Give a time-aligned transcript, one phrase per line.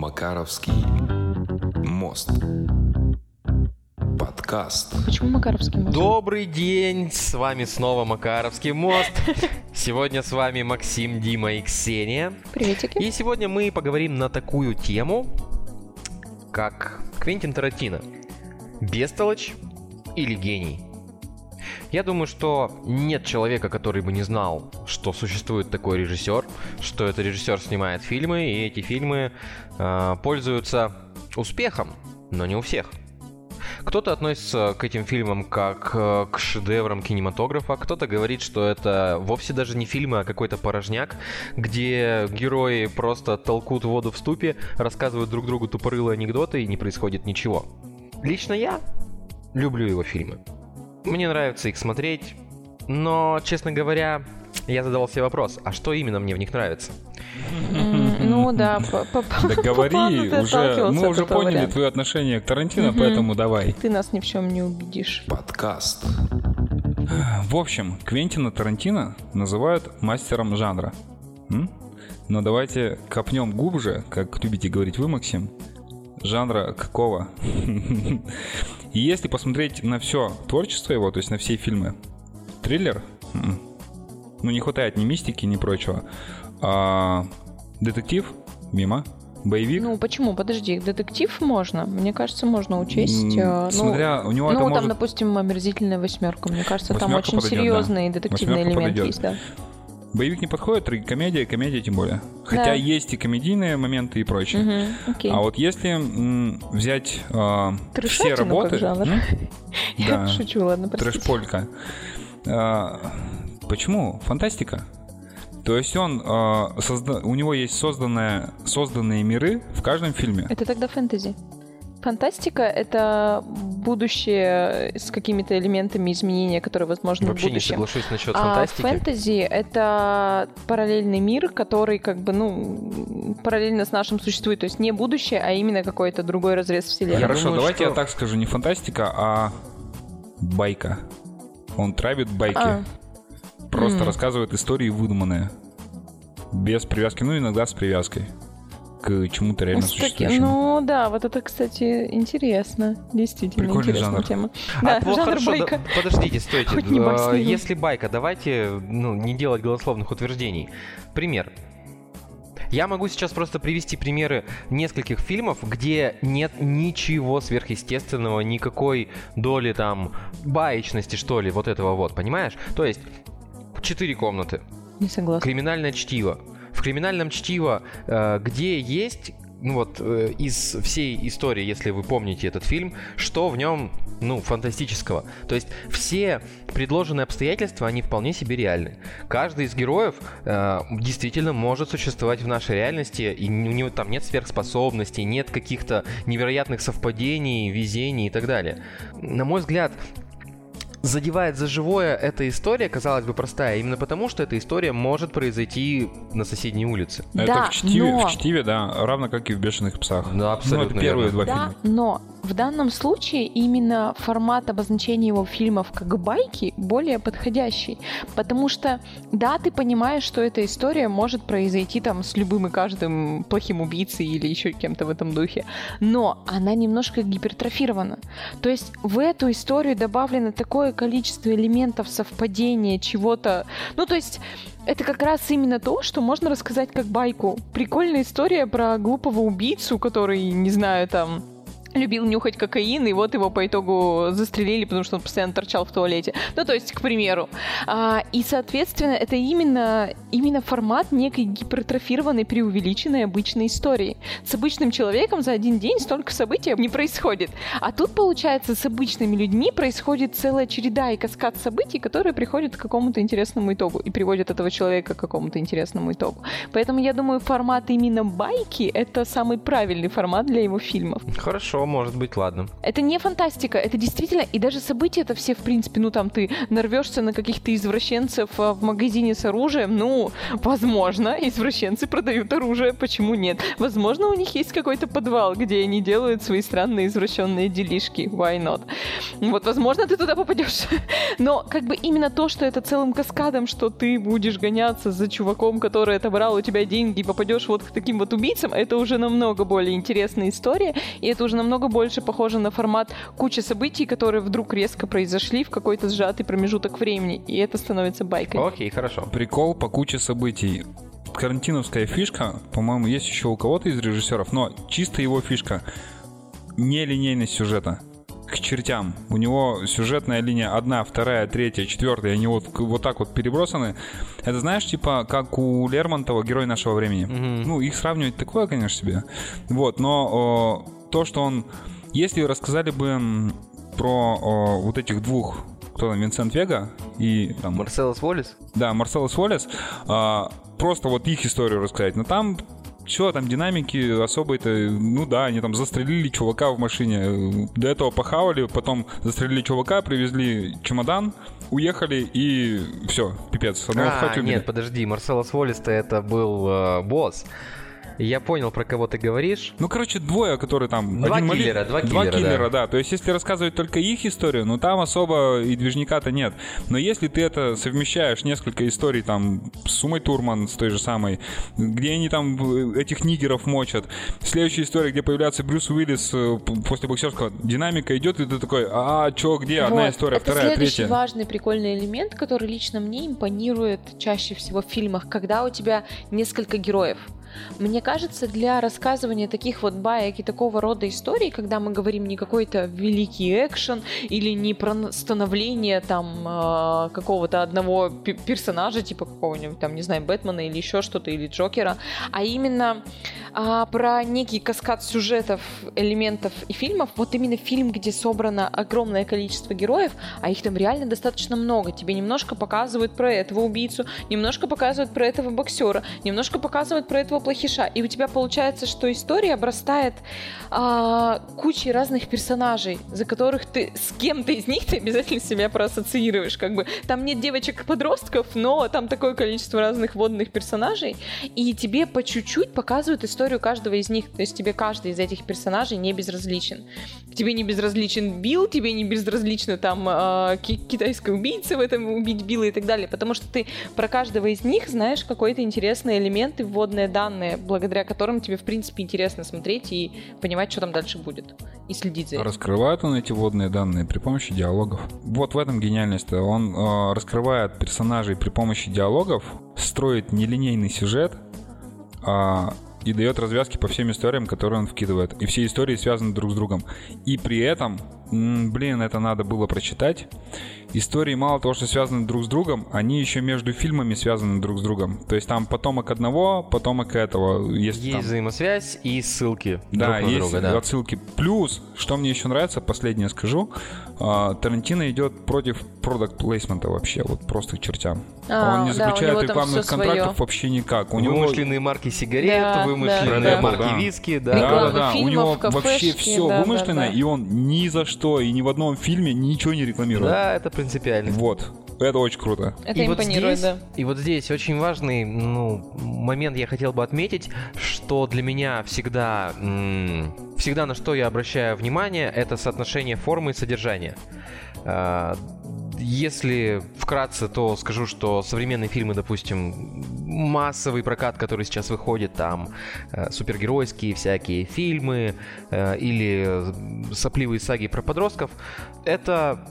[0.00, 0.72] Макаровский
[1.86, 2.30] мост.
[4.18, 4.94] Подкаст.
[5.04, 5.94] Почему Макаровский мост?
[5.94, 9.12] Добрый день, с вами снова Макаровский мост.
[9.74, 12.32] Сегодня с вами Максим, Дима и Ксения.
[12.54, 12.96] Приветики.
[12.96, 15.26] И сегодня мы поговорим на такую тему,
[16.50, 18.00] как Квентин Тарантино.
[18.80, 19.52] Бестолочь
[20.16, 20.80] или гений?
[21.92, 26.39] Я думаю, что нет человека, который бы не знал, что существует такой режиссер,
[27.00, 29.32] что этот режиссер снимает фильмы, и эти фильмы
[29.78, 30.92] э, пользуются
[31.34, 31.94] успехом,
[32.30, 32.90] но не у всех.
[33.86, 39.54] Кто-то относится к этим фильмам как э, к шедеврам кинематографа, кто-то говорит, что это вовсе
[39.54, 41.16] даже не фильмы, а какой-то порожняк,
[41.56, 47.24] где герои просто толкут воду в ступе, рассказывают друг другу тупорылые анекдоты и не происходит
[47.24, 47.64] ничего.
[48.22, 48.78] Лично я
[49.54, 50.44] люблю его фильмы.
[51.06, 52.34] Мне нравится их смотреть,
[52.88, 54.22] но, честно говоря,
[54.70, 56.92] я задавал себе вопрос, а что именно мне в них нравится?
[58.20, 63.72] Ну да, Да говори, уже, мы уже поняли твое отношение к Тарантино, поэтому давай.
[63.72, 65.24] Ты нас ни в чем не убедишь.
[65.26, 66.04] Подкаст.
[67.44, 70.92] В общем, Квентина Тарантино называют мастером жанра.
[72.28, 75.50] Но давайте копнем глубже, как любите говорить вы, Максим.
[76.22, 77.28] Жанра какого?
[78.92, 81.94] И если посмотреть на все творчество его, то есть на все фильмы,
[82.62, 83.02] триллер,
[84.42, 86.04] ну не хватает ни мистики, ни прочего.
[86.60, 87.26] А,
[87.80, 88.32] детектив,
[88.72, 89.04] мимо.
[89.42, 90.34] Боевик, Ну почему?
[90.34, 91.86] Подожди, детектив можно.
[91.86, 93.34] Мне кажется, можно учесть.
[93.38, 94.88] Э, ну, смотря, у него ну, это там, может...
[94.88, 96.52] допустим, омерзительная восьмерка.
[96.52, 99.06] Мне кажется, там Восьмерка очень подойдет, серьезный детективный Восьмерка элемент подойдет.
[99.06, 99.34] есть, да.
[100.12, 102.20] Боевик не подходит, комедия, комедия тем более.
[102.44, 102.72] Хотя Да.
[102.74, 104.62] есть и комедийные моменты и прочее.
[104.62, 105.30] Мгм, окей.
[105.32, 108.78] А вот если м, взять э, все Трэшатину как работы...
[108.78, 109.08] жанр.
[109.08, 109.20] м?
[109.96, 111.12] Я Да, шучу, ладно, простите.
[111.18, 111.66] трэш-полька.
[112.44, 112.96] Э,
[113.70, 114.20] почему?
[114.24, 114.84] Фантастика.
[115.64, 116.24] То есть он, э,
[116.80, 120.46] созда- у него есть созданные, созданные миры в каждом фильме.
[120.50, 121.34] Это тогда фэнтези.
[122.02, 127.74] Фантастика— это будущее с какими-то элементами изменения, которые возможны в Вообще не будущем.
[127.74, 128.80] соглашусь насчет А фантастики.
[128.80, 134.60] фэнтези— это параллельный мир, который как бы, ну, параллельно с нашим существует.
[134.60, 137.16] То есть не будущее, а именно какой-то другой разрез вселенной.
[137.20, 139.52] Я Хорошо, думаю, давайте что- я так скажу, не фантастика, а
[140.40, 141.00] байка.
[141.76, 142.56] Он травит байки.
[142.58, 142.82] А,
[143.70, 144.06] Просто М.
[144.06, 145.50] рассказывает истории выдуманные.
[146.52, 148.24] Без привязки, ну иногда с привязкой
[149.02, 150.46] к чему-то реально с таки- существующему.
[150.46, 152.96] Ну да, вот это, кстати, интересно.
[153.14, 154.26] Действительно Прикольный интересная жанр.
[154.26, 154.50] тема.
[154.82, 155.78] А, Да, ну, жанр хорошо, байка.
[155.78, 156.70] да- подождите, стойте.
[156.70, 157.42] Хоть не Э, байсный.
[157.42, 160.68] Если байка, давайте ну, не делать голословных утверждений.
[161.14, 161.50] Пример.
[162.70, 170.12] Я могу сейчас просто привести примеры нескольких фильмов, где нет ничего сверхъестественного, никакой доли там
[170.44, 172.52] баечности, что ли, вот этого вот, понимаешь?
[172.76, 173.00] То есть
[173.82, 174.60] четыре комнаты,
[175.00, 175.44] Не согласна.
[175.44, 176.40] Криминальное чтиво.
[176.72, 182.46] В криминальном чтиво, э, где есть, ну вот, э, из всей истории, если вы помните
[182.46, 185.24] этот фильм, что в нем, ну, фантастического.
[185.48, 186.40] То есть все
[186.72, 188.98] предложенные обстоятельства, они вполне себе реальны.
[189.28, 190.14] Каждый из героев
[190.44, 196.04] э, действительно может существовать в нашей реальности, и у него там нет сверхспособностей, нет каких-то
[196.26, 198.82] невероятных совпадений, везений и так далее.
[199.20, 199.92] На мой взгляд,
[201.02, 206.10] задевает за живое эта история, казалось бы, простая, именно потому, что эта история может произойти
[206.34, 207.24] на соседней улице.
[207.34, 210.26] Это Да, в чтиве, но- в чтиве, да, равно как и в бешеных псах.
[210.26, 211.44] Да, Ну, абсолютно это первые верно.
[211.44, 211.94] два Да, фильма.
[211.96, 217.98] но в данном случае именно формат обозначения его фильмов как байки более подходящий.
[218.34, 219.00] Потому что,
[219.32, 224.26] да, ты понимаешь, что эта история может произойти там с любым и каждым плохим убийцей
[224.26, 225.64] или еще кем-то в этом духе.
[226.00, 228.18] Но она немножко гипертрофирована.
[228.60, 233.66] То есть в эту историю добавлено такое количество элементов совпадения, чего-то...
[233.96, 234.40] Ну, то есть
[234.86, 237.58] это как раз именно то, что можно рассказать как байку.
[237.72, 241.42] Прикольная история про глупого убийцу, который, не знаю, там
[241.94, 245.92] любил нюхать кокаин, и вот его по итогу застрелили, потому что он постоянно торчал в
[245.92, 246.34] туалете.
[246.56, 247.48] Ну, то есть, к примеру.
[247.86, 254.16] А, и, соответственно, это именно, именно формат некой гипертрофированной, преувеличенной обычной истории.
[254.44, 257.50] С обычным человеком за один день столько событий не происходит.
[257.80, 262.80] А тут, получается, с обычными людьми происходит целая череда и каскад событий, которые приходят к
[262.80, 266.42] какому-то интересному итогу и приводят этого человека к какому-то интересному итогу.
[266.72, 271.22] Поэтому я думаю, формат именно байки— это самый правильный формат для его фильмов.
[271.36, 272.66] Хорошо, хорошо, может быть, ладно.
[272.82, 276.50] Это не фантастика, это действительно, и даже события это все, в принципе, ну там ты
[276.70, 280.30] нарвешься на каких-то извращенцев а, в магазине с оружием, ну,
[280.62, 283.58] возможно, извращенцы продают оружие, почему нет?
[283.78, 288.80] Возможно, у них есть какой-то подвал, где они делают свои странные извращенные делишки, why not?
[289.40, 290.86] Вот, возможно, ты туда попадешь.
[291.38, 295.80] Но как бы именно то, что это целым каскадом, что ты будешь гоняться за чуваком,
[295.80, 299.64] который отобрал у тебя деньги и попадешь вот к таким вот убийцам, это уже намного
[299.64, 304.74] более интересная история, и это уже намного больше похоже на формат кучи событий, которые вдруг
[304.74, 308.66] резко произошли в какой-то сжатый промежуток времени, и это становится байкой.
[308.66, 309.28] Окей, хорошо.
[309.30, 310.84] Прикол по куче событий.
[311.34, 315.82] Карантиновская фишка, по-моему, есть еще у кого-то из режиссеров, но чисто его фишка
[316.76, 318.00] нелинейность сюжета
[318.50, 319.14] к чертям.
[319.28, 323.94] У него сюжетная линия одна, вторая, третья, четвертая, они вот, вот так вот перебросаны.
[324.44, 327.26] Это знаешь, типа, как у Лермонтова «Герой нашего времени».
[327.26, 327.62] Мгм.
[327.62, 329.24] Ну, их сравнивать такое, конечно, себе.
[329.68, 331.64] Вот, но о, то, что он...
[332.12, 333.52] Если рассказали бы
[333.96, 335.58] про о, вот этих двух,
[335.94, 338.56] кто там, Винсент Вега и там, Марселос Уоллес?
[338.74, 339.68] да, Марселос Уоллес,
[340.08, 342.16] а, просто вот их историю рассказать.
[342.16, 342.56] Но там
[343.10, 348.66] все, там динамики особо-то, ну да, они там застрелили чувака в машине, до этого похавали,
[348.66, 351.32] потом застрелили чувака, привезли чемодан,
[351.70, 357.44] уехали и все, пипец, одного в А, нет, подожди, Марселос Уоллес-то это был э, босс.
[358.20, 359.72] Я понял, про кого ты говоришь.
[359.78, 361.22] Ну, короче, двое, которые там...
[361.22, 362.86] Два один мали- киллера, два киллера, киллера, да.
[362.86, 366.52] То есть, если рассказывать только их историю, ну, там особо и движника-то нет.
[366.88, 371.40] Но если ты это совмещаешь, несколько историй, там, с Умой Турман, с той же самой,
[371.78, 374.04] где они там этих нигеров мочат,
[374.42, 379.30] следующая история, где появляется Брюс Уиллис э, после боксерского, динамика идет, и ты такой, а,
[379.32, 379.82] чё, где?
[379.82, 380.10] Одна Вот.
[380.10, 381.10] история, это вторая, следующий третья.
[381.10, 386.76] важный прикольный элемент, который лично мне импонирует чаще всего в фильмах, когда у тебя несколько
[386.76, 387.18] героев.
[387.78, 392.36] Мне кажется, для рассказывания таких вот баек и такого рода историй, когда мы говорим не
[392.36, 399.78] какой-то великий экшен или не про становление там э, какого-то одного пе- персонажа, типа какого-нибудь
[399.78, 401.96] там, не знаю, Бэтмена или еще что-то, или Джокера,
[402.32, 403.02] а именно
[403.52, 405.60] а, про некий каскад сюжетов,
[405.96, 411.06] элементов и фильмов, вот именно фильм, где собрано огромное количество героев, а их там реально
[411.06, 411.92] достаточно много.
[411.92, 417.39] Тебе немножко показывают про этого убийцу, немножко показывают про этого боксера, немножко показывают про этого
[417.40, 417.86] плохиша.
[417.94, 420.14] И у тебя получается, что история обрастает
[420.70, 426.56] а, кучей разных персонажей, за которых ты с кем-то из них ты обязательно себя проассоциируешь.
[426.56, 432.22] Как бы там нет девочек-подростков, но там такое количество разных водных персонажей, и тебе по
[432.22, 434.30] чуть-чуть показывают историю каждого из них.
[434.30, 436.86] То есть тебе каждый из этих персонажей не безразличен.
[437.34, 442.42] Тебе не безразличен Билл, тебе не безразлична там а, ки- китайская убийца в этом убить
[442.42, 443.66] Билла и так далее, потому что ты
[443.96, 448.62] про каждого из них знаешь какой-то интересный элемент и вводные данные, благодаря которым тебе в
[448.62, 450.10] принципе интересно смотреть и
[450.40, 451.54] понимать, что там дальше будет,
[451.88, 452.44] и следить за этим.
[452.44, 455.00] Раскрывает он эти водные данные при помощи диалогов.
[455.22, 456.32] Вот в этом гениальность.
[456.32, 459.44] Он э, раскрывает персонажей при помощи диалогов,
[459.76, 461.32] строит нелинейный сюжет
[462.22, 462.74] а,
[463.04, 465.40] и дает развязки по всем историям, которые он вкидывает.
[465.40, 466.84] И все истории связаны друг с другом.
[467.24, 467.98] И при этом,
[468.30, 470.28] блин, это надо было прочитать.
[470.92, 474.82] Истории мало того, что связаны друг с другом, они еще между фильмами связаны друг с
[474.82, 475.18] другом.
[475.28, 477.70] То есть там потомок одного, потомок этого.
[477.70, 480.76] Если Есть там- взаимосвязь и ссылки да, друг на есть друга, да.
[480.76, 481.18] отсылки.
[481.36, 483.70] Плюс, что мне еще нравится, последнее скажу,
[484.18, 488.24] а, Тарантино идет против продукт плейсмента вообще, вот просто к чертям.
[488.48, 490.34] А, Он не да, заключает него там рекламных контрактов своё.
[490.38, 491.14] вообще никак.
[491.14, 493.62] У него Вымышленные марки сигарет, Да, вымышленные да, да.
[493.62, 493.96] марки Да.
[493.96, 494.60] виски, да, да.
[494.60, 497.06] Да, да, у него вообще все да, да, вымышленно, да.
[497.06, 500.30] и он ни за что и ни в одном фильме ничего не рекламирует.
[500.30, 501.32] Да, это принципиально.
[501.32, 502.74] Вот, это очень круто.
[502.84, 503.78] Это и вот импонирует, здесь, да.
[503.96, 509.52] И вот здесь очень важный ну, момент я хотел бы отметить, что для меня всегда,
[509.58, 514.16] м, всегда на что я обращаю внимание, это соотношение формы и содержания.
[516.00, 522.70] Если вкратце, то скажу, что современные фильмы, допустим, массовый прокат, который сейчас выходит, там
[523.12, 525.34] э, супергеройские всякие фильмы
[525.70, 526.64] э, или
[527.12, 528.50] сопливые саги про подростков,
[529.04, 529.64] это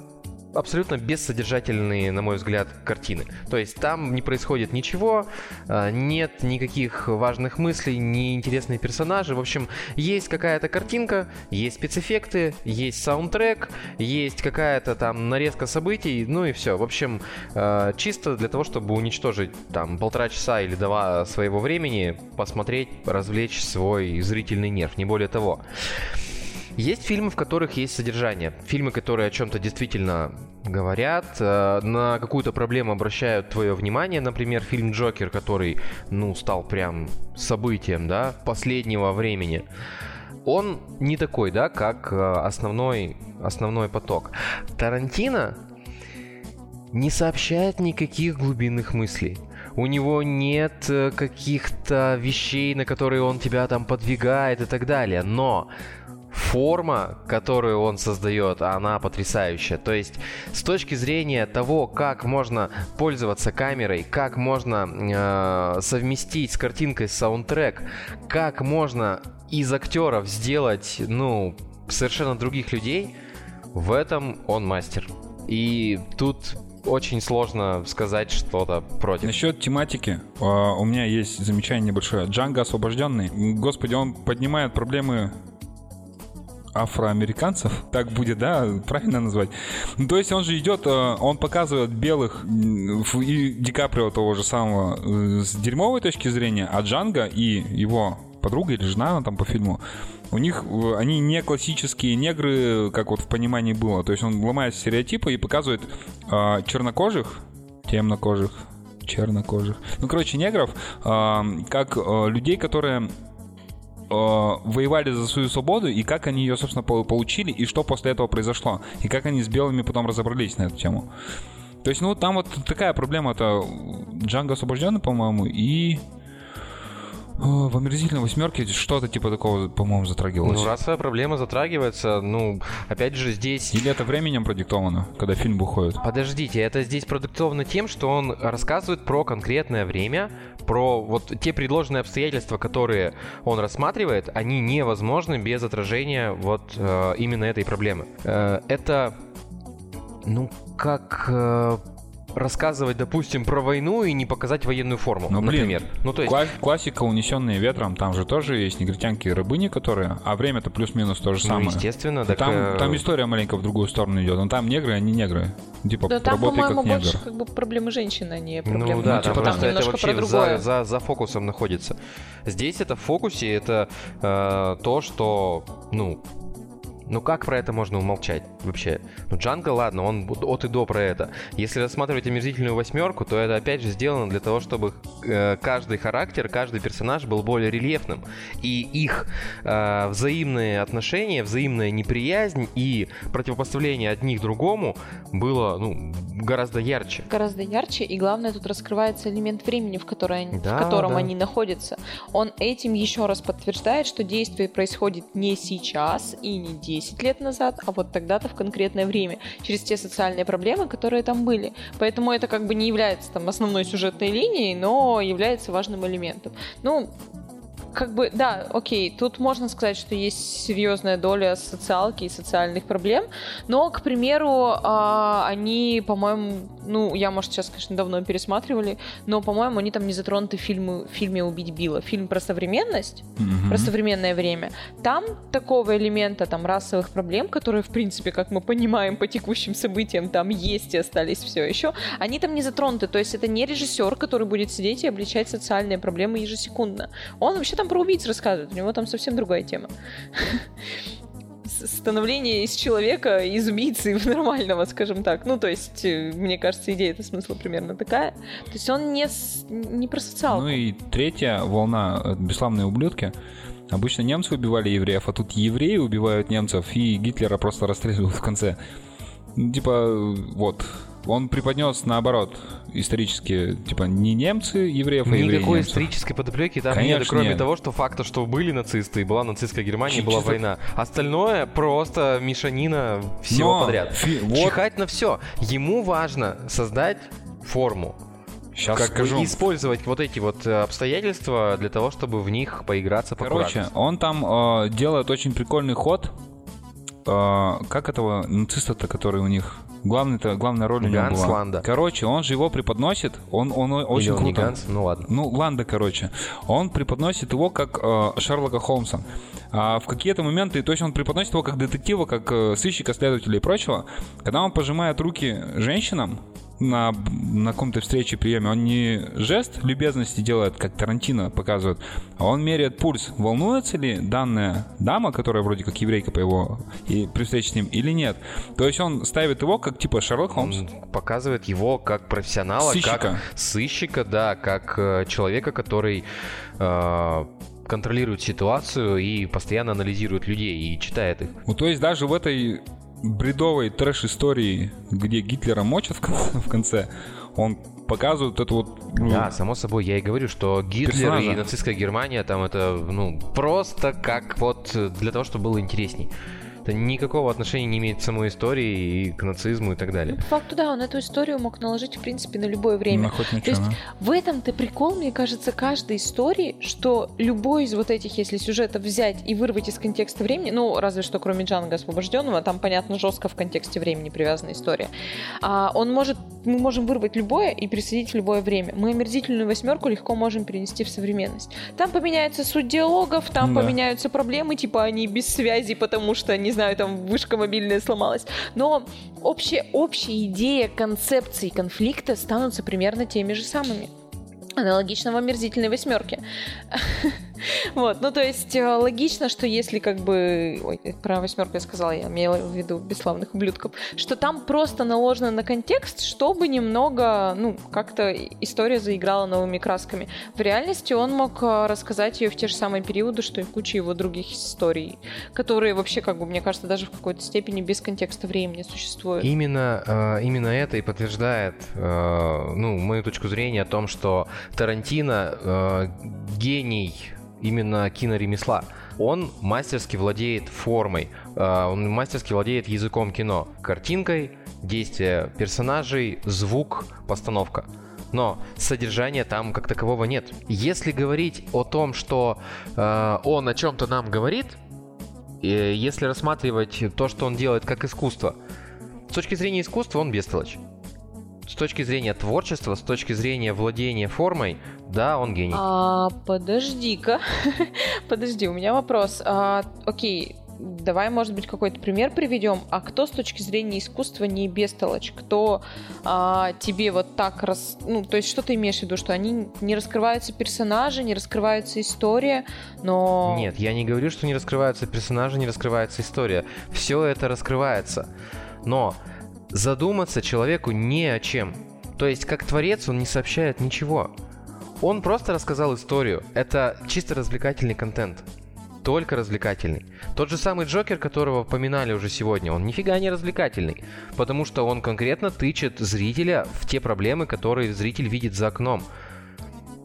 [0.54, 3.26] абсолютно бессодержательные, на мой взгляд, картины.
[3.50, 5.28] То есть там не происходит ничего,
[5.68, 9.36] э, нет никаких важных мыслей, неинтересные персонажи.
[9.36, 16.46] В общем, есть какая-то картинка, есть спецэффекты, есть саундтрек, есть какая-то там нарезка событий, ну
[16.46, 16.78] и все.
[16.78, 17.22] В общем,
[17.54, 23.62] э, чисто для того, чтобы уничтожить там полтора часа или два своего времени, посмотреть, развлечь
[23.62, 25.62] свой зрительный нерв, не более того.
[26.80, 28.54] Есть фильмы, в которых есть содержание.
[28.66, 30.32] Фильмы, которые о чем-то действительно
[30.64, 34.22] говорят, э, на какую-то проблему обращают твое внимание.
[34.22, 35.78] Например, фильм Джокер, который,
[36.10, 39.66] ну, стал прям событием, да, последнего времени.
[40.46, 44.32] он не такой, да, как э, основной, основной поток.
[44.78, 45.58] Тарантино
[46.94, 49.38] не сообщает никаких глубинных мыслей.
[49.76, 55.24] У него нет э, каких-то вещей, на которые он тебя там подвигает и так далее.
[55.24, 55.68] Но
[56.50, 59.78] форма, которую он создает, она потрясающая.
[59.78, 60.16] То есть
[60.52, 67.84] с точки зрения того, как можно пользоваться камерой, как можно э, совместить с картинкой саундтрек,
[68.28, 71.56] как можно из актеров сделать, ну,
[71.88, 73.16] совершенно других людей,
[73.66, 75.08] в этом он мастер.
[75.48, 79.26] И тут очень сложно сказать что-то против.
[79.26, 82.26] Насчет тематики, э, у меня есть замечание небольшое.
[82.26, 83.30] Джанго освобожденный.
[83.54, 85.32] Господи, он поднимает проблемы
[86.74, 89.50] афроамериканцев, так будет, да, правильно назвать.
[89.98, 94.44] Ну, то есть он же идет, э, он показывает белых и Ди Каприо того же
[94.44, 99.36] самого э, с дерьмовой точки зрения, а Джанго и его подруга или жена, она там
[99.36, 99.80] по фильму,
[100.32, 104.04] у них, э, они не классические негры, как вот в понимании было.
[104.04, 105.82] То есть он ломает стереотипы и показывает
[106.30, 107.40] чернокожих,
[107.90, 108.52] темнокожих,
[109.04, 110.70] чернокожих, ну, короче, негров,
[111.02, 113.10] как людей, которые
[114.10, 118.82] воевали за свою свободу, и как они ее, собственно, получили, и что после этого произошло,
[119.02, 121.12] и как они с белыми потом разобрались на эту тему.
[121.84, 123.64] То есть, ну, там вот такая проблема, это
[124.26, 126.00] Джанго освобожденный, по-моему, и
[127.40, 130.60] в омерзительной восьмерке что-то типа такого, по-моему, затрагивалось.
[130.60, 133.74] Ну, расовая проблема затрагивается, ну, опять же, здесь...
[133.74, 135.96] Или это временем продиктовано, когда фильм выходит?
[136.04, 140.30] Подождите, это здесь продиктовано тем, что он рассказывает про конкретное время,
[140.68, 143.14] про вот те предложенные обстоятельства, которые
[143.46, 148.08] он рассматривает, они невозможны без отражения вот э, именно этой проблемы.
[148.24, 149.14] Э, это,
[150.26, 151.26] ну, как...
[151.30, 151.78] Э,
[152.36, 155.84] рассказывать, допустим, про войну и не показать военную форму, ну, блин, например.
[156.04, 156.34] Ну, то есть...
[156.34, 160.18] Кла- классика «Унесенные ветром», там же тоже есть негритянки и рабыни, которые...
[160.24, 161.66] А время-то плюс-минус то же ну, самое.
[161.66, 162.26] Ну, естественно.
[162.26, 162.76] Так, там, э...
[162.78, 164.38] там история маленько в другую сторону идет.
[164.38, 165.54] Но там негры, они негры.
[165.88, 168.96] Типа, да, там, по-моему, больше как бы проблемы женщины, а не проблемы.
[168.96, 171.98] Ну, да, ну, типа, там, там это вообще за, за, за фокусом находится.
[172.46, 173.88] Здесь это в фокусе, это
[174.22, 176.22] э, то, что, ну,
[177.10, 179.02] ну как про это можно умолчать вообще?
[179.30, 181.32] Ну Джанго, ладно, он от и до про это.
[181.54, 184.94] Если рассматривать омерзительную восьмерку, то это опять же сделано для того, чтобы
[185.26, 188.24] э, каждый характер, каждый персонаж был более рельефным.
[188.62, 189.28] И их
[189.64, 194.96] э, взаимные отношения, взаимная неприязнь и противопоставление одних другому
[195.32, 197.24] было ну, гораздо ярче.
[197.30, 201.18] Гораздо ярче, и главное, тут раскрывается элемент времени, в, которой, да, в котором да.
[201.18, 201.98] они находятся.
[202.34, 207.40] Он этим еще раз подтверждает, что действие происходит не сейчас и не 10 10 лет
[207.40, 211.74] назад, а вот тогда-то в конкретное время, через те социальные проблемы, которые там были.
[212.00, 216.54] Поэтому это как бы не является там основной сюжетной линией, но является важным элементом.
[216.84, 217.10] Ну,
[217.94, 223.26] как бы, да, окей, тут можно сказать, что есть серьезная доля социалки и социальных проблем,
[223.68, 229.80] но, к примеру, а, они, по-моему, ну, я, может, сейчас, конечно, давно пересматривали, но, по-моему,
[229.80, 232.02] они там не затронуты в фильме, в фильме «Убить Билла».
[232.02, 233.70] Фильм про современность, mm-hmm.
[233.70, 234.72] про современное время.
[235.04, 240.30] Там такого элемента, там, расовых проблем, которые, в принципе, как мы понимаем по текущим событиям,
[240.30, 243.08] там есть и остались все еще, они там не затронуты.
[243.08, 247.10] То есть это не режиссер, который будет сидеть и обличать социальные проблемы ежесекундно.
[247.40, 249.88] Он вообще там про убийц рассказывает, у него там совсем другая тема.
[251.66, 255.46] становление из человека, из убийцы в нормального, скажем так.
[255.46, 258.32] Ну, то есть, э, мне кажется, идея этого смысла примерно такая.
[258.66, 259.28] То есть он не,
[259.70, 260.64] не про социалку.
[260.64, 263.32] Ну и третья волна э, «Бесславные ублюдки».
[263.92, 268.76] Обычно немцы убивали евреев, а тут евреи убивают немцев, и Гитлера просто расстреливают в конце.
[269.56, 270.86] Типа, вот,
[271.26, 272.58] он преподнес наоборот
[272.94, 275.92] исторически, типа, не немцы евреев, а евреи Никакой немцев.
[275.92, 277.58] исторической подоплеки там Конечно, нет, кроме нет.
[277.58, 280.80] того, что факта, что были нацисты, и была нацистская Германия, Чуть была война.
[280.96, 284.14] Остальное просто мешанина всего Но, подряд.
[284.14, 284.58] Фи- вот.
[284.58, 285.40] Чихать на все.
[285.62, 287.18] Ему важно создать
[287.64, 288.16] форму.
[288.76, 289.44] Сейчас как скажу.
[289.44, 294.46] использовать вот эти вот э, обстоятельства для того, чтобы в них поиграться Короче, он там
[294.46, 296.32] э, делает очень прикольный ход.
[297.28, 301.54] Э, как этого нациста-то, который у них Главный-то, главная роль у него Ганс была.
[301.54, 301.82] Ланда.
[301.82, 304.46] Короче, он же его преподносит, он, он очень Или круто.
[304.46, 304.86] Не Ганс?
[304.88, 305.26] Ну ладно.
[305.30, 306.32] Ну, Ланда, короче.
[306.68, 309.22] Он преподносит его как э, Шерлока Холмса.
[309.72, 313.58] А в какие-то моменты, то есть он преподносит его как детектива, как э, сыщика, следователя
[313.58, 314.06] и прочего.
[314.44, 316.40] Когда он пожимает руки женщинам,
[316.80, 322.00] на, на каком-то встрече, приеме, он не жест любезности делает, как Тарантино показывает,
[322.38, 323.32] а он меряет пульс.
[323.38, 327.86] Волнуется ли данная дама, которая вроде как еврейка по его, и при встрече с ним,
[327.88, 328.38] или нет?
[328.78, 330.78] То есть он ставит его как типа Шерлок Холмс.
[330.78, 333.18] Он показывает его как профессионала, сыщика.
[333.18, 336.24] как сыщика, да, как э, человека, который
[336.78, 337.46] э,
[337.88, 341.50] контролирует ситуацию и постоянно анализирует людей и читает их.
[341.68, 342.82] Ну, то есть даже в этой
[343.24, 347.10] бредовой трэш-истории, где Гитлера мочат в конце,
[347.56, 349.00] он показывает это вот...
[349.18, 351.52] Ну, Да, само собой, я и говорю, что Гитлер Персонажа.
[351.52, 356.30] и нацистская Германия там это, ну, просто как вот для того, чтобы было интересней.
[356.82, 360.36] Это никакого отношения не имеет к самой истории и к нацизму и так Ну, далее.
[360.36, 363.24] по факту, да, он эту историю мог наложить, в принципе, на любое время.
[363.24, 363.96] на хоть То ничего, есть да.
[364.20, 369.38] в этом-то прикол, мне кажется, каждой истории, что любой из вот этих, если сюжетов взять
[369.46, 373.56] и вырвать из контекста времени, ну, разве что кроме Джанга освобожденного, там, понятно, жестко в
[373.56, 375.10] контексте времени привязана история,
[375.62, 378.94] а, он может, мы можем вырвать любое и присадить в любое время.
[378.96, 381.72] Мы омерзительную восьмерку легко можем перенести в современность.
[381.98, 383.82] Там поменяется суть диалогов, там Да.
[383.82, 388.46] поменяются проблемы, типа они без связи, потому что, не знаю, там вышка мобильная сломалась.
[388.76, 389.04] Но
[389.42, 394.08] общая, общая идея концепции конфликта станутся примерно теми же самыми.
[394.76, 396.44] Аналогично в омерзительной восьмерке.
[397.96, 400.80] Вот, ну то есть э, логично, что если как бы...
[400.84, 405.52] Ой, про восьмерку я сказала, я имела в виду бесславных ублюдков, что там просто наложено
[405.52, 410.28] на контекст, чтобы немного, ну, как-то история заиграла новыми красками.
[410.56, 413.98] В реальности он мог э, рассказать ее в те же самые периоды, что и куча
[413.98, 415.18] его других историй,
[415.54, 419.44] которые вообще, как бы, мне кажется, даже в какой-то степени без контекста времени существуют.
[419.44, 426.10] Именно, э, именно это и подтверждает ну, мою точку зрения о том, что Тарантино
[426.58, 427.14] гений
[427.62, 428.84] именно киноремесла.
[429.18, 437.86] Он мастерски владеет формой, э, он мастерски владеет языком кино, картинкой, действия персонажей, звук, постановка.
[438.32, 440.54] Но содержания там как такового нет.
[440.68, 442.60] Если говорить о том, что
[442.96, 444.68] э, он о чем-то нам говорит,
[445.62, 448.56] э, если рассматривать то, что он делает как искусство,
[449.30, 450.78] с точки зрения искусства он бестолочь.
[451.68, 454.78] С точки зрения творчества, с точки зрения владения формой,
[455.10, 455.74] да, он гений.
[455.76, 457.40] А, подожди-ка.
[458.30, 459.42] Подожди, у меня вопрос.
[459.44, 462.82] А, окей, давай, может быть, какой-то пример приведем.
[462.92, 465.34] А кто с точки зрения искусства не бестолочь?
[465.36, 465.82] Кто
[466.24, 467.98] а, тебе вот так раз...
[468.06, 469.18] Ну, то есть что ты имеешь в виду?
[469.18, 472.66] Что они не раскрываются персонажи, не раскрывается история,
[473.02, 473.56] но...
[473.58, 476.66] Нет, я не говорю, что не раскрываются персонажи, не раскрывается история.
[476.92, 478.30] Все это раскрывается.
[478.86, 479.16] Но
[479.70, 481.74] задуматься человеку не о чем.
[482.20, 484.32] То есть, как творец, он не сообщает ничего.
[485.02, 486.44] Он просто рассказал историю.
[486.54, 488.44] Это чисто развлекательный контент.
[489.04, 490.06] Только развлекательный.
[490.36, 494.04] Тот же самый Джокер, которого поминали уже сегодня, он нифига не развлекательный.
[494.36, 499.02] Потому что он конкретно тычет зрителя в те проблемы, которые зритель видит за окном.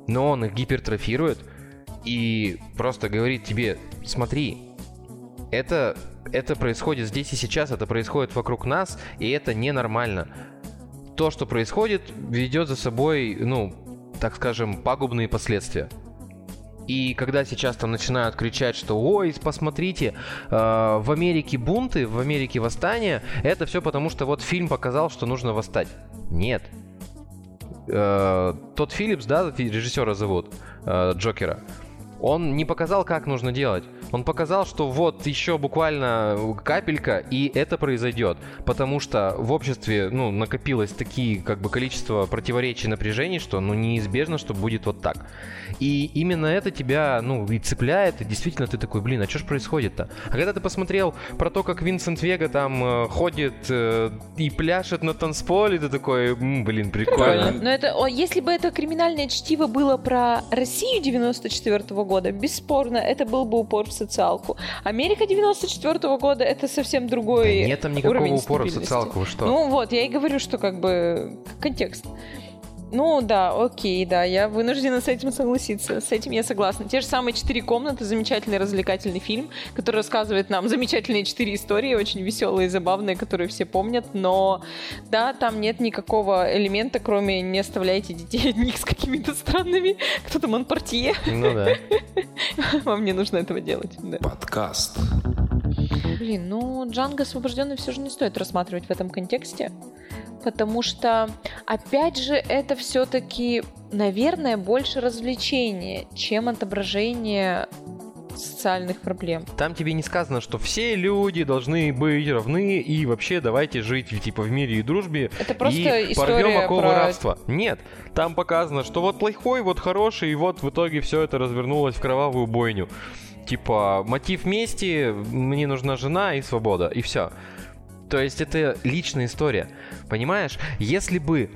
[0.06, 1.38] Но он их гипертрофирует
[2.04, 4.58] и просто говорит тебе, смотри,
[5.50, 5.96] это,
[6.30, 10.28] это происходит здесь и сейчас, это происходит вокруг нас, и это ненормально.
[11.16, 13.83] То, что происходит, ведет за собой, ну,
[14.20, 15.88] так скажем, пагубные последствия.
[16.86, 20.14] И когда сейчас там начинают кричать, что ой, посмотрите,
[20.50, 25.26] э, в Америке бунты, в Америке восстания, это все потому, что вот фильм показал, что
[25.26, 25.88] нужно восстать.
[26.30, 26.62] Нет.
[27.88, 31.60] Э, тот Филлипс, да, режиссера зовут, э, Джокера,
[32.20, 33.84] он не показал, как нужно делать.
[34.14, 38.38] Он показал, что вот еще буквально капелька, и это произойдет.
[38.64, 44.38] Потому что в обществе, ну, накопилось такие, как бы, количество противоречий, напряжений, что, ну, неизбежно,
[44.38, 45.16] что будет вот так.
[45.80, 49.44] И именно это тебя, ну, и цепляет, и действительно ты такой, блин, а что ж
[49.44, 50.08] происходит-то?
[50.26, 55.02] А когда ты посмотрел про то, как Винсент Вега там э, ходит э, и пляшет
[55.02, 57.50] на танцполе, ты такой, «М, блин, прикольно.
[57.50, 63.44] Но это, если бы это криминальное чтиво было про Россию 94 года, бесспорно, это был
[63.44, 64.56] бы упор в социалку.
[64.82, 69.46] Америка 94 года это совсем другой Да нет там никакого упора в социалку, вы что?
[69.46, 72.04] Ну вот, я и говорю, что как бы контекст.
[72.94, 76.00] Ну да, окей, да, я вынуждена с этим согласиться.
[76.00, 76.88] С этим я согласна.
[76.88, 82.22] Те же самые четыре комнаты, замечательный развлекательный фильм, который рассказывает нам замечательные четыре истории, очень
[82.22, 84.62] веселые и забавные, которые все помнят, но
[85.10, 89.96] да, там нет никакого элемента, кроме не оставляйте детей одних с какими-то странными,
[90.28, 91.74] кто там монпортье, Ну да.
[92.84, 93.96] вам не нужно этого делать.
[94.02, 94.18] Да.
[94.18, 94.98] Подкаст.
[96.18, 99.72] Блин, ну Джанго освобожденный все же не стоит рассматривать в этом контексте,
[100.42, 101.28] потому что,
[101.66, 103.62] опять же, это все-таки,
[103.92, 107.68] наверное, больше развлечение, чем отображение
[108.44, 109.44] социальных проблем.
[109.56, 114.42] Там тебе не сказано, что все люди должны быть равны и вообще давайте жить типа
[114.42, 116.94] в мире и дружбе Это просто и порвем история оковы про...
[116.94, 117.38] рабства.
[117.46, 117.80] Нет,
[118.14, 122.00] там показано, что вот плохой, вот хороший, и вот в итоге все это развернулось в
[122.00, 122.88] кровавую бойню.
[123.46, 127.30] Типа мотив мести, мне нужна жена и свобода, и все.
[128.08, 129.68] То есть это личная история.
[130.08, 131.50] Понимаешь, если бы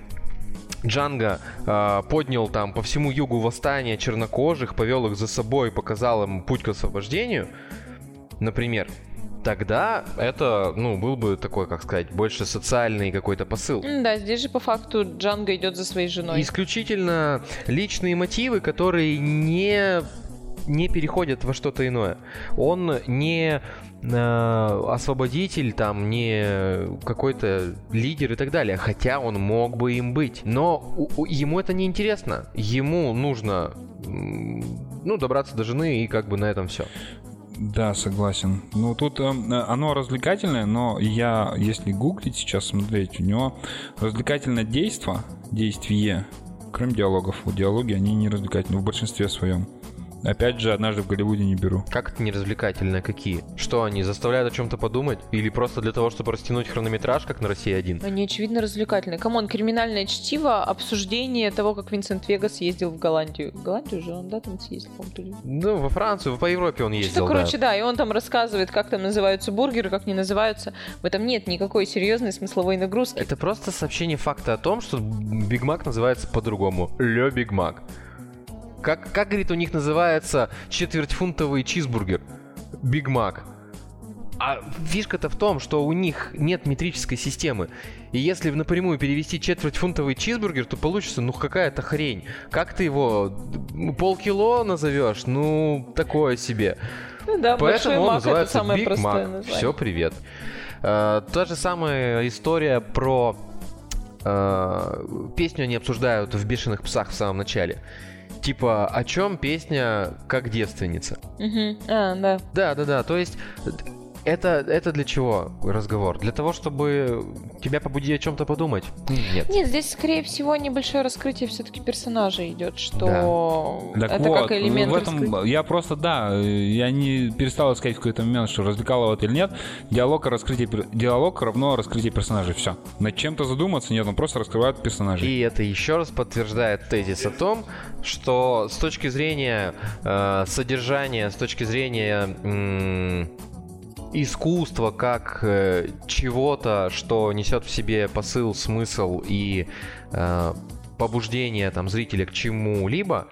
[0.87, 6.43] Джанго э, поднял там по всему югу восстание чернокожих, повел их за собой, показал им
[6.43, 7.49] путь к освобождению,
[8.41, 8.89] например,
[9.45, 13.83] тогда это, ну, был бы такой, как сказать, больше социальный какой-то посыл.
[13.83, 16.41] Да, здесь же по факту Джанго идет за своей женой.
[16.41, 20.03] Исключительно личные мотивы, которые не
[20.69, 22.19] не переходят во что-то иное.
[22.57, 23.61] Он не
[24.03, 28.77] э, освободитель, там, не какой-то лидер и так далее.
[28.77, 30.43] Хотя он мог бы им быть.
[30.45, 32.47] Но у, у, ему это не интересно.
[32.55, 33.73] Ему нужно
[34.07, 36.85] ну, добраться до жены и как бы на этом все.
[37.59, 38.63] Да, согласен.
[38.73, 43.59] Ну, тут э, оно развлекательное, но я, если гуглить сейчас, смотреть, у него
[43.99, 46.25] развлекательное действо, действие,
[46.73, 47.37] кроме диалогов.
[47.45, 49.67] Вот диалоги, они не развлекательны в большинстве своем.
[50.25, 51.85] Опять же, однажды в Голливуде не беру.
[51.91, 53.03] Как это неразвлекательно?
[53.03, 53.45] Какие?
[53.57, 55.19] Что, они заставляют о чем-то подумать?
[55.33, 58.01] Или просто для того, чтобы растянуть хронометраж, как на России один?
[58.05, 59.19] Они, очевидно, развлекательные.
[59.19, 63.53] Come on, криминальное чтиво, обсуждение того, как Винсент Вега ездил в Голландию.
[63.53, 67.27] В Голландию же он, да, там съездил, по-моему, Ну, во Францию, по Европе он ездил,
[67.27, 67.71] Что, короче, да.
[67.71, 70.73] да, и он там рассказывает, как там называются бургеры, как не называются.
[71.03, 73.19] В этом нет никакой серьезной смысловой нагрузки.
[73.19, 76.91] Это просто сообщение факта о том, что Биг Мак называется по-другому.
[76.99, 77.83] Ле Биг Мак.
[78.83, 82.21] Как, как, говорит, у них называется четвертьфунтовый чизбургер?
[82.83, 83.45] Биг Мак.
[84.41, 87.69] А фишка-то в том, что у них нет метрической системы.
[88.13, 92.25] И если напрямую перевести четвертьфунтовый чизбургер, то получится, ну, какая-то хрень.
[92.51, 93.33] Как ты его
[93.99, 95.27] полкило назовешь?
[95.27, 96.79] Ну, такое себе.
[97.27, 99.45] Ну да, Поэтому он называется Биг Мак.
[99.45, 100.15] Все, привет.
[100.81, 103.37] Э, та же самая история про
[104.21, 107.83] uh, песню они обсуждают в «Бешеных псах» в самом начале.
[108.43, 111.19] Типа, о чем песня как девственница?
[111.39, 111.79] Угу.
[111.89, 112.39] А, да.
[112.55, 113.03] Да, да, да.
[113.03, 113.39] То есть
[114.29, 116.19] это, это для чего разговор?
[116.19, 117.25] Для того, чтобы
[117.63, 118.85] тебя побудить о чем-то подумать?
[119.09, 119.49] Нет.
[119.49, 124.07] Нет, здесь, скорее всего, небольшое раскрытие все-таки персонажа идет, что да.
[124.07, 124.93] это вот, как элемент.
[124.93, 125.43] В этом раскрытия.
[125.45, 129.53] я просто, да, я не перестал искать в какой-то момент, что развлекало это или нет.
[129.91, 132.55] Диалог, раскрытие, диалог равно раскрытие персонажей.
[132.55, 132.77] Все.
[133.01, 135.29] Над чем-то задуматься нет, он просто раскрывает персонажей.
[135.29, 137.65] И это еще раз подтверждает тезис о том,
[138.03, 142.37] что с точки зрения э, содержания, с точки зрения
[144.13, 149.69] искусство как э, чего-то, что несет в себе посыл, смысл и
[150.13, 150.55] э,
[150.99, 153.29] побуждение там зрителя к чему-либо,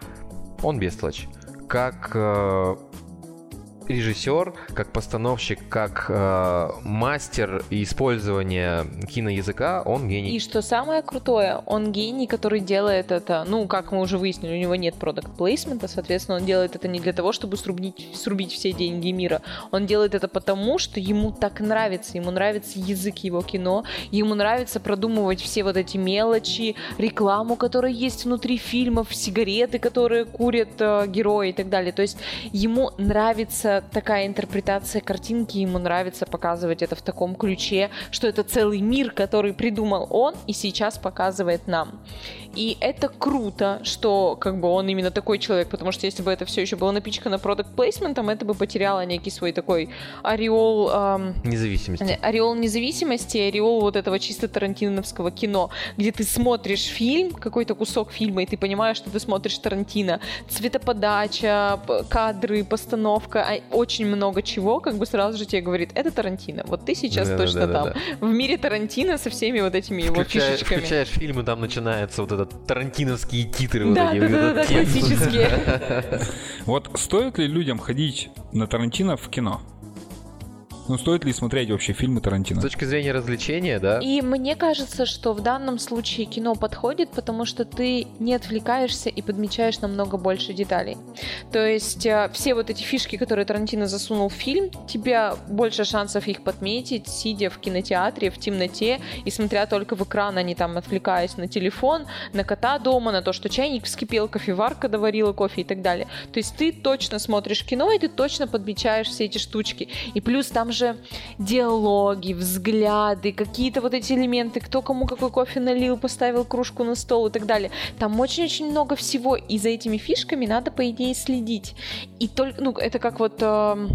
[0.62, 1.28] он бестолочь.
[1.68, 2.76] Как э,
[3.88, 10.36] режиссер, как постановщик, как э, мастер использования киноязыка, он гений.
[10.36, 14.60] И что самое крутое, он гений, который делает это, ну, как мы уже выяснили, у
[14.60, 18.72] него нет продукт плейсмента, соответственно, он делает это не для того, чтобы срубить, срубить все
[18.72, 19.42] деньги мира.
[19.70, 24.80] Он делает это потому, что ему так нравится, ему нравится язык его кино, ему нравится
[24.80, 31.50] продумывать все вот эти мелочи, рекламу, которая есть внутри фильмов, сигареты, которые курят э, герои
[31.50, 31.92] и так далее.
[31.92, 32.18] То есть
[32.52, 38.80] ему нравится такая интерпретация картинки, ему нравится показывать это в таком ключе, что это целый
[38.80, 42.00] мир, который придумал он и сейчас показывает нам.
[42.54, 46.46] И это круто, что как бы он именно такой человек, потому что если бы это
[46.46, 49.90] все еще было напичкано продукт плейсментом, это бы потеряло некий свой такой
[50.22, 50.90] ореол...
[50.90, 52.18] Эм, независимости.
[52.22, 58.42] Ореол независимости, ореол вот этого чисто тарантиновского кино, где ты смотришь фильм, какой-то кусок фильма,
[58.42, 60.20] и ты понимаешь, что ты смотришь Тарантино.
[60.48, 66.64] Цветоподача, кадры, постановка, а очень много чего, как бы сразу же тебе говорит, это Тарантино.
[66.66, 67.84] Вот ты сейчас да, точно да, да, там.
[68.20, 68.26] Да.
[68.26, 70.78] В мире Тарантино со всеми вот этими его фишечками.
[70.78, 73.92] Включаешь фильм, и там начинается вот этот тарантиновские титры.
[73.92, 76.20] Да, вот да, да, да, классические.
[76.66, 79.62] Вот стоит ли людям ходить на Тарантино в кино?
[80.88, 82.60] Ну, стоит ли смотреть вообще фильмы Тарантино?
[82.60, 83.98] С точки зрения развлечения, да?
[83.98, 89.20] И мне кажется, что в данном случае кино подходит, потому что ты не отвлекаешься и
[89.20, 90.96] подмечаешь намного больше деталей.
[91.50, 96.28] То есть э, все вот эти фишки, которые Тарантино засунул в фильм, тебя больше шансов
[96.28, 100.76] их подметить, сидя в кинотеатре в темноте и смотря только в экран, а не там
[100.76, 105.64] отвлекаясь на телефон, на кота дома, на то, что чайник вскипел, кофеварка доварила кофе и
[105.64, 106.06] так далее.
[106.32, 109.88] То есть ты точно смотришь кино, и ты точно подмечаешь все эти штучки.
[110.14, 110.75] И плюс там же
[111.38, 117.26] диалоги, взгляды, какие-то вот эти элементы, кто кому какой кофе налил, поставил кружку на стол
[117.26, 117.70] и так далее.
[117.98, 121.74] Там очень-очень много всего, и за этими фишками надо, по идее, следить.
[122.18, 123.38] И только, ну, это как вот...
[123.40, 123.88] Э,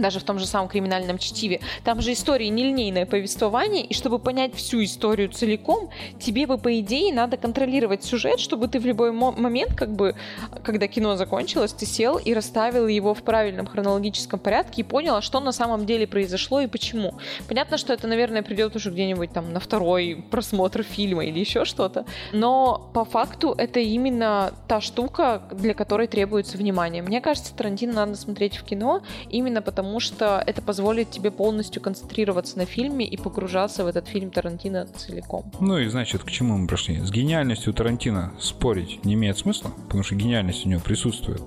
[0.00, 4.54] даже в том же самом криминальном чтиве, там же история нелинейное повествование, и чтобы понять
[4.54, 9.74] всю историю целиком, тебе бы, по идее, надо контролировать сюжет, чтобы ты в любой момент,
[9.74, 10.14] как бы,
[10.62, 15.22] когда кино закончилось, ты сел и расставил его в правильном хронологическом порядке и понял, а
[15.22, 17.14] что на самом деле произошло и почему.
[17.48, 22.04] Понятно, что это, наверное, придет уже где-нибудь там на второй просмотр фильма или еще что-то,
[22.32, 27.02] но по факту это именно та штука, для которой требуется внимание.
[27.02, 31.80] Мне кажется, Тарантино надо смотреть в кино именно потому, потому что это позволит тебе полностью
[31.80, 35.52] концентрироваться на фильме и погружаться в этот фильм Тарантино целиком.
[35.60, 36.98] Ну и значит, к чему мы пришли?
[36.98, 41.40] С гениальностью Тарантино спорить не имеет смысла, потому что гениальность у него присутствует.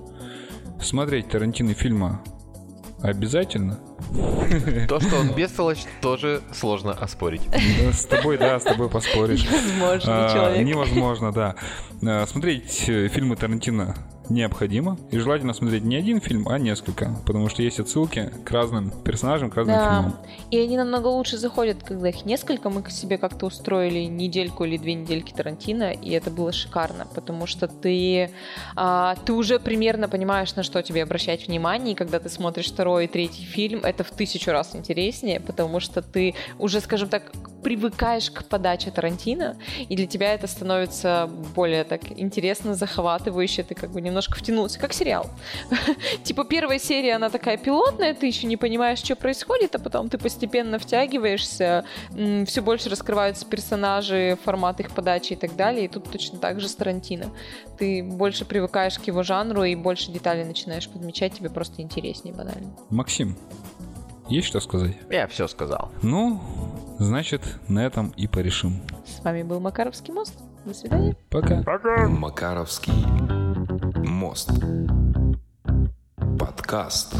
[0.80, 2.22] Смотреть Тарантино фильма
[3.02, 3.78] обязательно.
[4.88, 7.42] То, что он бестолочь, тоже сложно оспорить.
[7.92, 9.44] С тобой, да, с тобой поспоришь.
[9.44, 10.66] Невозможно, а, человек.
[10.66, 11.56] Невозможно, да.
[12.02, 13.94] А, смотреть э, фильмы Тарантино
[14.30, 14.96] необходимо.
[15.10, 17.16] И желательно смотреть не один фильм, а несколько.
[17.26, 19.84] Потому что есть отсылки к разным персонажам, к разным да.
[19.84, 20.16] фильмам.
[20.50, 22.70] И они намного лучше заходят, когда их несколько.
[22.70, 27.06] Мы себе как-то устроили недельку или две недельки Тарантино, и это было шикарно.
[27.14, 28.30] Потому что ты,
[28.76, 31.92] а, ты уже примерно понимаешь, на что тебе обращать внимание.
[31.92, 36.02] И когда ты смотришь второй и третий фильм, это в тысячу раз интереснее, потому что
[36.02, 39.56] ты уже, скажем так, привыкаешь к подаче Тарантино,
[39.88, 43.62] и для тебя это становится более так интересно, захватывающе.
[43.62, 45.30] Ты как бы немножко втянулся, как сериал.
[46.24, 50.18] типа первая серия, она такая пилотная, ты еще не понимаешь, что происходит, а потом ты
[50.18, 51.84] постепенно втягиваешься,
[52.46, 55.84] все больше раскрываются персонажи, формат их подачи и так далее.
[55.84, 57.26] И тут точно так же с Тарантино.
[57.78, 62.74] Ты больше привыкаешь к его жанру и больше деталей начинаешь подмечать, тебе просто интереснее банально.
[62.90, 63.36] Максим,
[64.28, 64.96] есть что сказать?
[65.10, 65.90] Я все сказал.
[66.02, 66.40] Ну,
[67.00, 68.80] значит, на этом и порешим.
[69.04, 70.34] С вами был Макаровский мост.
[70.64, 71.16] До свидания.
[71.30, 71.62] Пока.
[71.62, 72.06] Пока.
[72.06, 72.92] Макаровский
[74.06, 74.50] мост.
[76.38, 77.14] Подкаст.